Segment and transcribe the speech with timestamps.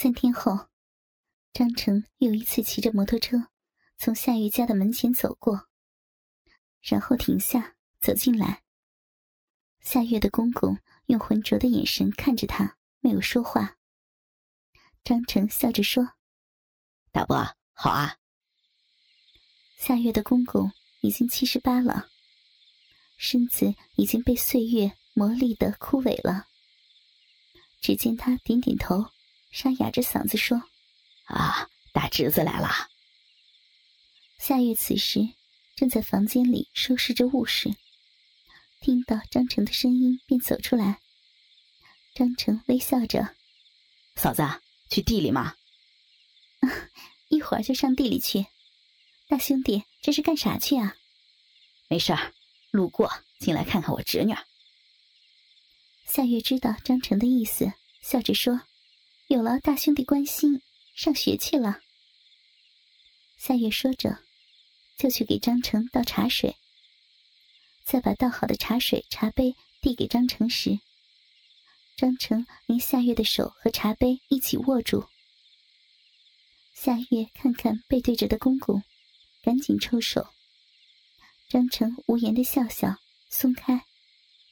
[0.00, 0.68] 三天后，
[1.52, 3.48] 张成又一次骑着摩托车
[3.96, 5.66] 从夏月家的门前走过，
[6.80, 8.62] 然后停下走进来。
[9.80, 13.76] 夏月的公公用浑浊的眼神看着他，没有说话。
[15.02, 16.12] 张成笑着说
[17.10, 18.18] ：“大伯，好啊。”
[19.80, 20.70] 夏月的公公
[21.00, 22.08] 已经七十八了，
[23.16, 26.46] 身子已经被岁月磨砺的枯萎了。
[27.80, 29.04] 只见他点点头，
[29.50, 30.62] 沙哑着嗓子说
[31.26, 32.68] ：“啊，大侄子来了。”
[34.38, 35.28] 夏月此时
[35.74, 37.74] 正在房间里收拾着物事，
[38.80, 41.00] 听到张成的声音，便走出来。
[42.14, 43.34] 张成微笑着
[44.16, 44.42] ：“嫂子，
[44.90, 45.54] 去地里吗
[46.60, 46.68] ？”“啊
[47.28, 48.46] 一会儿就上地里去。
[49.28, 50.96] ”“大兄弟，这是干啥去啊
[51.88, 52.32] ？”“没事儿，
[52.70, 54.34] 路过，进来看看我侄女。”
[56.06, 58.62] 夏月知道张成的意思，笑着说
[59.28, 60.62] ：“有了大兄弟关心，
[60.94, 61.80] 上学去了。”
[63.36, 64.24] 夏月说着，
[64.96, 66.56] 就去给张成倒茶水。
[67.84, 70.80] 在把倒好的茶水茶杯递给张成时，
[71.94, 75.06] 张成连夏月的手和茶杯一起握住。
[76.72, 78.82] 夏月看看背对着的公公，
[79.42, 80.26] 赶紧抽手。
[81.50, 82.96] 张成无言的笑笑，
[83.28, 83.84] 松开，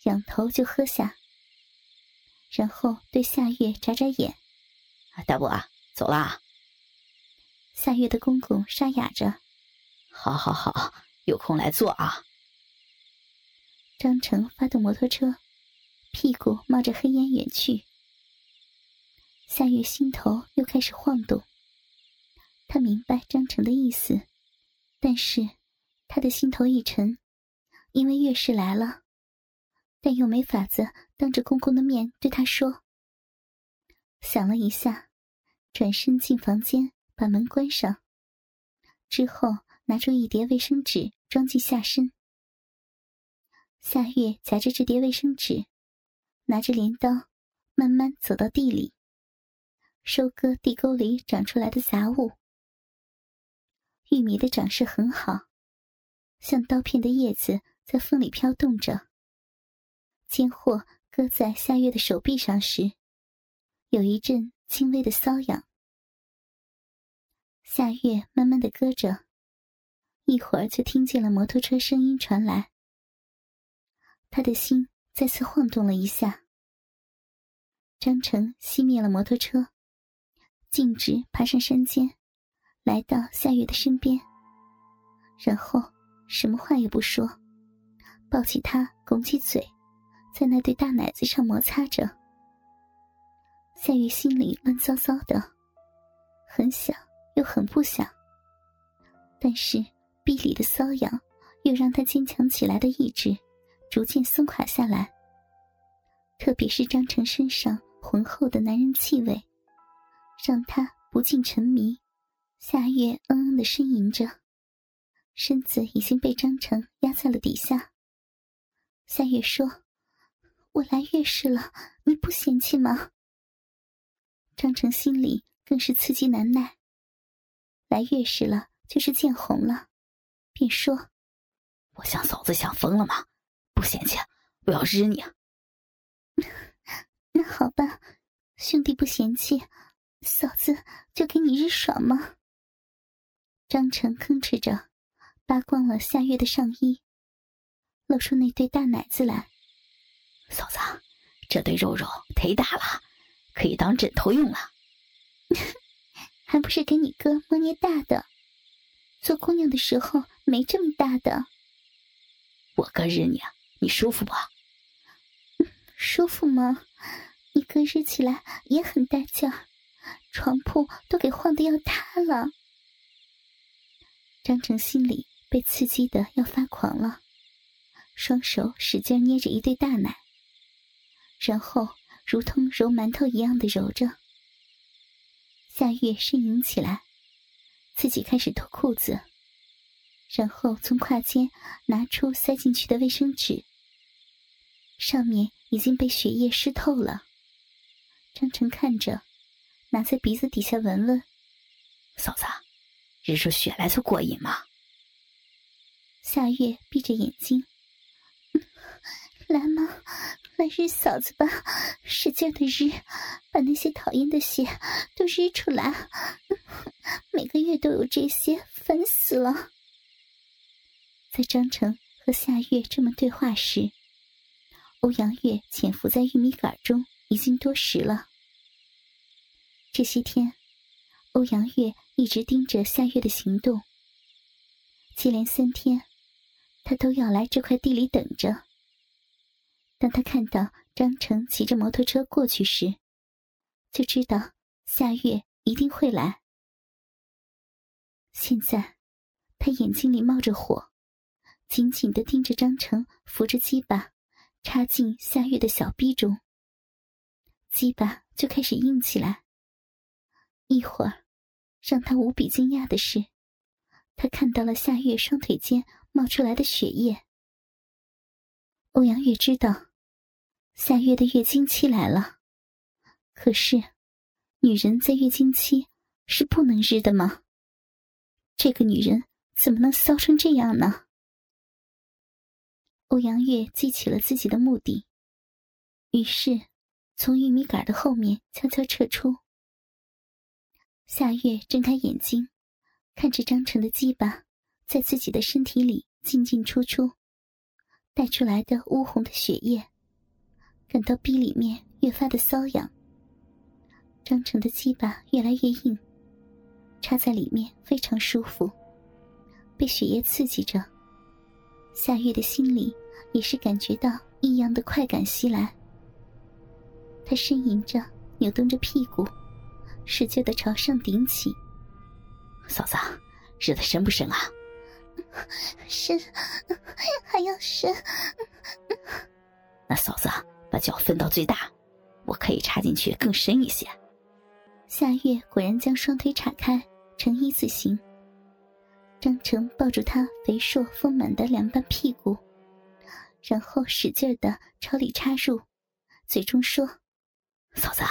[0.03, 1.17] 仰头就喝下。
[2.51, 4.35] 然后对夏月眨眨眼，
[5.25, 6.41] 大伯啊，走啦。
[7.75, 9.41] 夏月的公公沙哑着，
[10.11, 12.23] 好好好，有空来坐啊。
[13.99, 15.37] 张成发动摩托车，
[16.13, 17.85] 屁股冒着黑烟远去。
[19.47, 21.45] 夏月心头又开始晃动，
[22.69, 24.21] 他明白张成的意思，
[25.01, 25.49] 但是
[26.09, 27.19] 他的心头一沉，
[27.93, 29.03] 因为月事来了。
[30.01, 32.83] 但又没法子当着公公的面对他说。
[34.21, 35.06] 想了一下，
[35.77, 37.99] 转身进房间，把门关上。
[39.11, 42.13] 之后拿出一叠卫生纸，装进下身。
[43.83, 45.67] 夏月夹着这叠卫生纸，
[46.47, 47.11] 拿着镰刀，
[47.75, 48.95] 慢慢走到地里，
[50.03, 52.33] 收割地沟里长出来的杂物。
[54.11, 55.41] 玉米的长势很好，
[56.41, 59.09] 像刀片的叶子在风里飘动着。
[60.27, 62.93] 尖货搁在夏月的手臂上时，
[63.91, 65.65] 有一阵轻微的瘙痒。
[67.69, 69.25] 夏月慢慢的搁着，
[70.25, 72.71] 一会儿就听见了摩托车声音传来。
[74.31, 76.43] 他的心再次晃动了一下。
[77.99, 79.67] 张成熄灭了摩托车，
[80.71, 82.09] 径直爬上山间，
[82.85, 84.17] 来到夏月的身边，
[85.45, 85.83] 然后
[86.29, 87.29] 什么话也不说，
[88.31, 89.61] 抱起她，拱起嘴。
[90.33, 92.09] 在那对大奶子上摩擦着，
[93.75, 95.43] 夏月心里乱糟糟的，
[96.49, 96.97] 很想
[97.37, 98.07] 又很不想。
[99.41, 99.83] 但是
[100.25, 101.21] 臂里的瘙痒
[101.63, 103.35] 又让他坚强起来的意志
[103.91, 105.11] 逐渐松垮下来。
[106.39, 109.43] 特别是张成身上浑厚的男人气味，
[110.47, 111.99] 让他不禁沉迷。
[112.59, 114.29] 夏月嗯嗯的呻吟着，
[115.35, 117.93] 身子已经被张成压在了底下。
[119.07, 119.71] 夏月说。
[120.73, 121.73] 我来月事了，
[122.05, 123.11] 你不嫌弃吗？
[124.57, 126.76] 张成心里更是刺激难耐。
[127.89, 129.89] 来月事了，就是见红了，
[130.53, 131.11] 便说
[131.95, 133.27] ：“我想嫂子想疯了吗？
[133.75, 134.19] 不嫌弃，
[134.67, 135.25] 我要日你。
[137.33, 138.01] ”那好吧，
[138.57, 139.63] 兄弟不嫌弃，
[140.23, 142.35] 嫂子就给你日爽吗？
[143.69, 144.89] 张成吭哧着，
[145.47, 147.01] 扒光了夏月的上衣，
[148.07, 149.49] 露出那对大奶子来。
[150.51, 150.79] 嫂子，
[151.49, 153.03] 这对肉肉忒大了，
[153.55, 154.59] 可以当枕头用了。
[156.47, 158.25] 还不是给你哥摸捏大的，
[159.21, 161.45] 做姑娘的时候没这么大的。
[162.77, 163.41] 我哥日你，
[163.81, 164.33] 你舒服不？
[165.97, 166.83] 舒服吗？
[167.53, 169.51] 你哥日起来也很带劲，
[170.31, 172.47] 床铺都给晃得要塌了。
[174.45, 177.21] 张成心里被刺激的要发狂了，
[178.15, 180.17] 双手使劲捏着一对大奶。
[181.41, 181.89] 然后，
[182.25, 184.19] 如同揉馒头一样的揉着。
[185.79, 187.03] 夏月呻吟起来，
[187.97, 189.21] 自己开始脱裤子，
[190.31, 191.51] 然后从胯间
[191.85, 193.63] 拿出塞进去的卫生纸，
[194.97, 197.25] 上面已经被血液湿透了。
[198.33, 199.21] 张成看着，
[199.91, 201.23] 拿在鼻子底下闻闻。
[202.17, 202.47] 嫂子，
[203.25, 204.65] 日出血来就过瘾嘛。
[206.23, 207.67] 夏月闭着眼睛，
[209.47, 209.87] 来吗？
[210.57, 211.47] 来日嫂子吧，
[212.03, 212.91] 使劲的日，
[213.51, 214.65] 把那些讨厌的血
[215.15, 216.09] 都日出来。
[217.31, 219.69] 每个月都有这些，烦死了。
[221.31, 223.91] 在张成和夏月这么对话时，
[225.01, 228.27] 欧阳月潜伏在玉米杆中已经多时了。
[229.93, 230.55] 这些天，
[231.33, 233.83] 欧阳月一直盯着夏月的行动。
[235.15, 236.03] 接连三天，
[236.83, 238.66] 他都要来这块地里等着。
[239.99, 242.97] 当他看到张成骑着摩托车过去时，
[243.93, 244.53] 就知道
[244.85, 246.43] 夏月一定会来。
[248.33, 248.97] 现在，
[249.59, 250.91] 他眼睛里冒着火，
[251.69, 254.13] 紧紧的盯着张成扶着鸡巴
[254.63, 256.39] 插进夏月的小臂中。
[257.71, 259.45] 鸡巴就开始硬起来。
[260.67, 261.25] 一会儿，
[261.81, 263.25] 让他无比惊讶的是。
[264.15, 267.25] 他看到了夏月双腿间冒出来的血液。
[268.93, 269.86] 欧阳月知道，
[270.77, 272.37] 夏月的月经期来了。
[273.33, 273.83] 可是，
[274.61, 275.89] 女人在月经期
[276.27, 277.43] 是不能日的吗？
[278.57, 279.25] 这个女人
[279.57, 281.07] 怎么能骚成这样呢？
[283.09, 285.07] 欧阳月记起了自己的目的，
[286.11, 286.61] 于是
[287.17, 289.35] 从玉米杆的后面悄悄撤出。
[291.07, 292.49] 夏月睁开眼睛。
[293.15, 294.45] 看着张成的鸡巴
[294.87, 297.13] 在自己的身体里进进出出，
[298.13, 299.89] 带出来的乌红的血液，
[300.97, 302.91] 感到逼里面越发的瘙痒。
[304.25, 305.99] 张成的鸡巴越来越硬，
[307.03, 308.71] 插在里面非常舒服，
[309.77, 310.83] 被血液刺激着。
[311.93, 312.97] 夏月的心里
[313.33, 314.09] 也是感觉到
[314.41, 315.71] 异样的快感袭来，
[317.27, 318.03] 他呻吟着，
[318.39, 319.23] 扭动着屁股，
[320.07, 321.53] 使劲的朝上顶起。
[322.69, 322.97] 嫂子，
[323.61, 324.37] 日的深不深啊？
[325.89, 326.19] 深，
[327.23, 327.95] 还要深。
[329.87, 330.27] 那嫂子
[330.71, 331.71] 把脚分到最大，
[332.25, 333.87] 我可以插进去更深一些。
[334.89, 336.81] 夏月果然将双腿岔开，
[337.17, 337.99] 成一字形。
[339.19, 342.37] 张成抱住她肥硕丰满的两半屁股，
[343.43, 345.61] 然后使劲的朝里插入，
[346.27, 346.87] 嘴中说
[347.75, 348.03] ：“嫂子，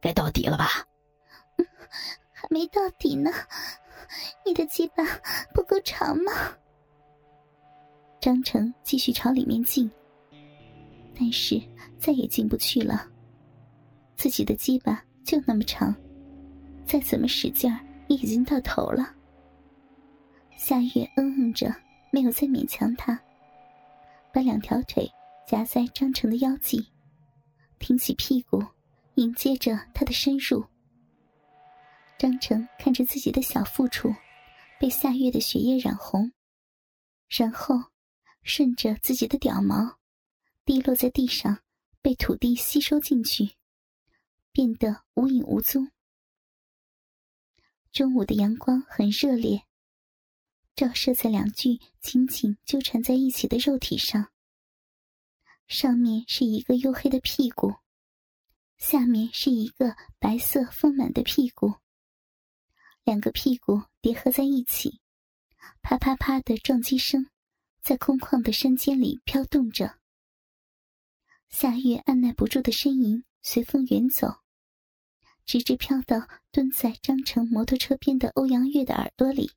[0.00, 0.68] 该到底了吧？”
[2.32, 3.30] 还没到底呢。
[4.44, 5.04] 你的鸡巴
[5.54, 6.32] 不够长吗？
[8.20, 9.90] 张成继续朝里面进，
[11.14, 11.60] 但是
[11.98, 13.08] 再也进不去了。
[14.16, 15.94] 自己的鸡巴就那么长，
[16.86, 17.78] 再怎么使劲儿
[18.08, 19.14] 也已经到头了。
[20.56, 21.74] 夏月嗯嗯着，
[22.12, 23.18] 没有再勉强他，
[24.32, 25.10] 把两条腿
[25.46, 26.86] 夹在张成的腰际，
[27.78, 28.64] 挺起屁股
[29.16, 30.64] 迎接着他的深入。
[32.16, 34.14] 张成看着自己的小腹处
[34.78, 36.30] 被夏月的血液染红，
[37.28, 37.74] 然后
[38.44, 39.96] 顺着自己的屌毛
[40.64, 41.60] 滴落在地上，
[42.00, 43.56] 被土地吸收进去，
[44.52, 45.90] 变得无影无踪。
[47.90, 49.66] 中午的阳光很热烈，
[50.76, 54.32] 照射在两具紧紧纠缠在一起的肉体上。
[55.66, 57.74] 上面是一个黝黑的屁股，
[58.78, 61.74] 下面是一个白色丰满的屁股。
[63.02, 65.00] 两个屁股叠合在一起，
[65.82, 67.28] 啪啪啪的撞击声
[67.80, 69.98] 在空旷的山间里飘动着。
[71.52, 74.40] 夏月按耐不住的呻吟随风远走，
[75.44, 79.52] 直直飘到蹲在张成摩托车边的欧阳月的耳朵里。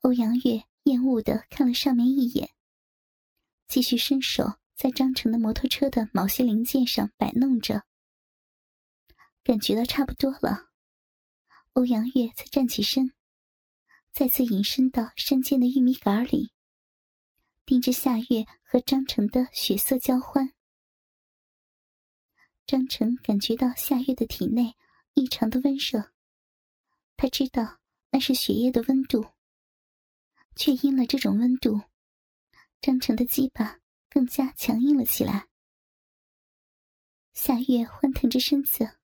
[0.00, 2.50] 欧阳月厌恶的看了上面一眼，
[3.68, 7.84] 继续伸手在张成的摩托车的某些零件上摆弄着，
[9.44, 10.70] 感觉到差不多了。
[11.74, 13.12] 欧阳月才站起身，
[14.12, 16.53] 再次隐身到山间的玉米杆里，
[17.66, 20.52] 盯着夏月和张成的血色交欢。
[22.66, 24.76] 张成感觉到夏月的体内
[25.14, 26.12] 异常的温热，
[27.16, 27.78] 他知道
[28.10, 29.26] 那是血液的温度，
[30.56, 31.82] 却因了这种温度，
[32.80, 35.48] 张成的鸡巴更加强硬了起来。
[37.32, 38.98] 夏月欢腾着身子。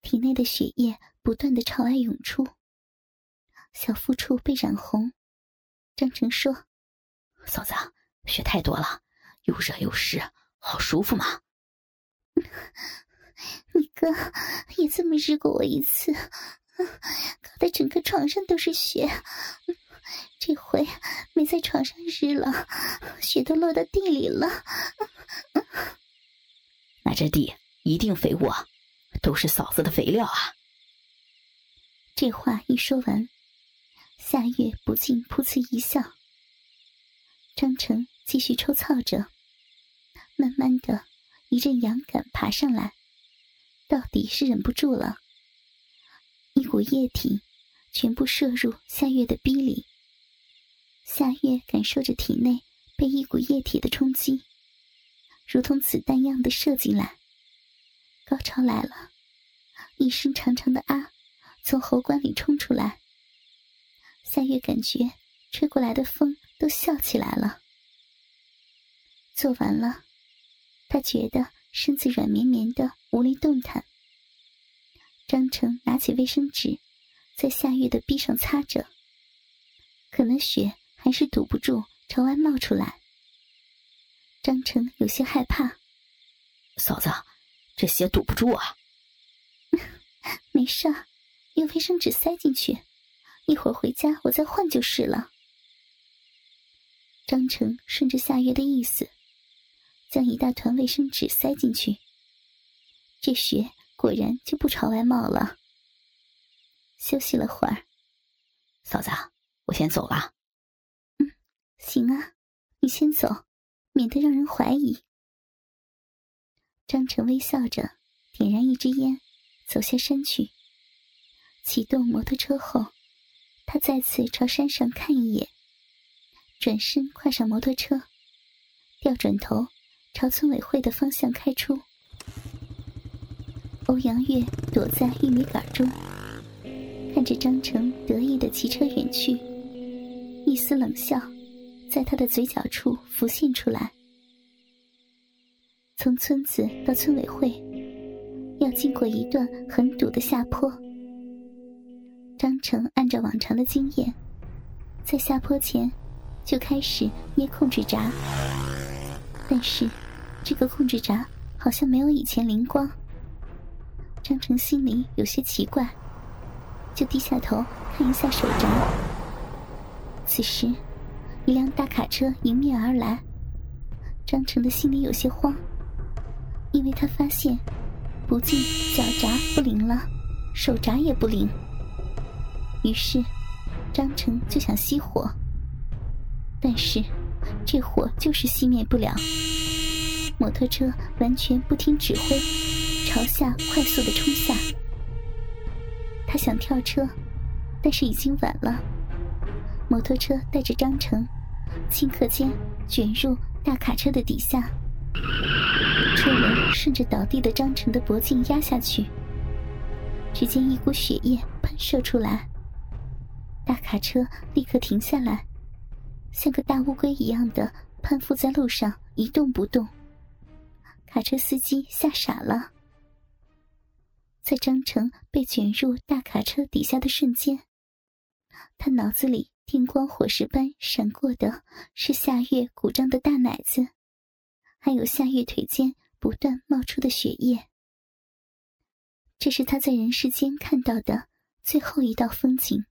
[0.00, 2.46] 体内的血液不断的朝外涌出，
[3.72, 5.12] 小腹处被染红。
[5.96, 6.66] 张成说
[7.48, 7.74] ：“嫂子，
[8.26, 9.00] 血太多了，
[9.44, 10.22] 又热又湿，
[10.58, 11.40] 好舒服吗？”
[13.74, 14.08] 你哥
[14.76, 16.12] 也这么日过我一次，
[16.76, 19.08] 搞得整个床上都是血。
[20.38, 20.86] 这回
[21.34, 22.68] 没在床上日了，
[23.20, 24.48] 血都落到地里了。
[27.04, 28.68] 那这地一定肥沃。
[29.20, 30.54] 都是嫂子的肥料啊！
[32.14, 33.28] 这话一说完，
[34.18, 36.00] 夏月不禁噗呲一笑。
[37.58, 39.26] 张成继续抽操着，
[40.36, 41.04] 慢慢的，
[41.48, 42.94] 一阵痒感爬上来，
[43.88, 45.16] 到底是忍不住了。
[46.54, 47.40] 一股液体
[47.90, 49.86] 全部射入夏月的逼里。
[51.04, 52.62] 夏月感受着体内
[52.96, 54.44] 被一股液体的冲击，
[55.44, 57.16] 如同子弹样的射进来。
[58.24, 59.10] 高潮来了，
[59.96, 61.10] 一声长长的啊，
[61.64, 63.00] 从喉管里冲出来。
[64.22, 65.10] 夏月感觉
[65.50, 67.60] 吹过来的风都笑起来了。
[69.34, 70.02] 做完了，
[70.88, 73.84] 他觉得身子软绵绵的，无力动弹。
[75.28, 76.80] 张成拿起卫生纸，
[77.36, 78.88] 在夏月的臂上擦着，
[80.10, 83.00] 可能血还是堵不住朝外冒出来。
[84.42, 85.76] 张成有些害怕
[86.78, 87.10] ：“嫂子，
[87.76, 88.76] 这血堵不住啊。
[90.50, 90.88] ”“没事，
[91.54, 92.78] 用卫生纸塞进去，
[93.46, 95.30] 一会儿回家我再换就是了。”
[97.28, 99.10] 张成顺着夏月的意思。
[100.10, 101.98] 将一大团卫生纸塞进去，
[103.20, 105.58] 这雪果然就不朝外冒了。
[106.96, 107.84] 休息了会儿，
[108.82, 109.10] 嫂子，
[109.66, 110.32] 我先走了。
[111.18, 111.30] 嗯，
[111.76, 112.32] 行啊，
[112.80, 113.44] 你先走，
[113.92, 115.04] 免得让人怀疑。
[116.86, 117.98] 张成微笑着，
[118.32, 119.20] 点燃一支烟，
[119.66, 120.48] 走下山去。
[121.62, 122.94] 启动摩托车后，
[123.66, 125.50] 他再次朝山上看一眼，
[126.58, 128.00] 转身跨上摩托车，
[129.00, 129.66] 调转头。
[130.14, 131.78] 朝村委会的方向开出，
[133.86, 135.86] 欧阳月躲在玉米杆中，
[137.14, 139.38] 看着张成得意的骑车远去，
[140.44, 141.20] 一丝冷笑
[141.88, 143.92] 在他的嘴角处浮现出来。
[145.96, 147.52] 从村子到村委会，
[148.58, 150.68] 要经过一段很陡的下坡。
[152.36, 154.12] 张成按照往常的经验，
[155.04, 155.88] 在下坡前
[156.48, 158.10] 就开始捏控制闸，
[159.50, 159.86] 但是。
[160.44, 161.26] 这个控制闸
[161.58, 162.88] 好像没有以前灵光。
[164.22, 165.86] 张成心里有些奇怪，
[166.94, 167.62] 就低下头
[167.94, 168.66] 看一下手闸。
[170.24, 170.72] 此时，
[171.44, 173.18] 一辆大卡车迎面而来，
[174.24, 175.54] 张成的心里有些慌，
[176.72, 177.58] 因为他发现
[178.26, 178.58] 不仅
[178.96, 180.00] 脚闸不灵了，
[180.54, 181.46] 手闸也不灵。
[182.84, 183.22] 于是，
[183.92, 185.30] 张成就想熄火，
[186.60, 187.02] 但是
[187.64, 189.14] 这火就是熄灭不了。
[190.38, 192.38] 摩托车完全不听指挥，
[193.06, 194.54] 朝下快速的冲下。
[196.26, 197.08] 他想跳车，
[197.82, 198.80] 但是已经晚了。
[199.88, 201.26] 摩托车带着张成，
[201.90, 202.50] 顷刻间
[202.86, 204.70] 卷入大卡车的底下。
[206.16, 209.06] 车轮顺着倒地的张成的脖颈压下去，
[210.34, 212.46] 只见一股血液喷射出来。
[213.64, 214.20] 大卡车
[214.54, 215.44] 立刻停下来，
[216.38, 219.84] 像个大乌龟一样的攀附在路上，一动不动。
[221.04, 222.70] 卡车司机吓傻了，
[224.40, 227.58] 在张成被卷入大卡车底下的瞬间，
[228.78, 233.88] 他脑子里电光火石般闪过的是夏月鼓胀的大奶子，
[234.78, 237.66] 还有夏月腿间不断冒出的血液。
[239.40, 241.26] 这是他在人世间看到的
[241.64, 242.84] 最后一道风景。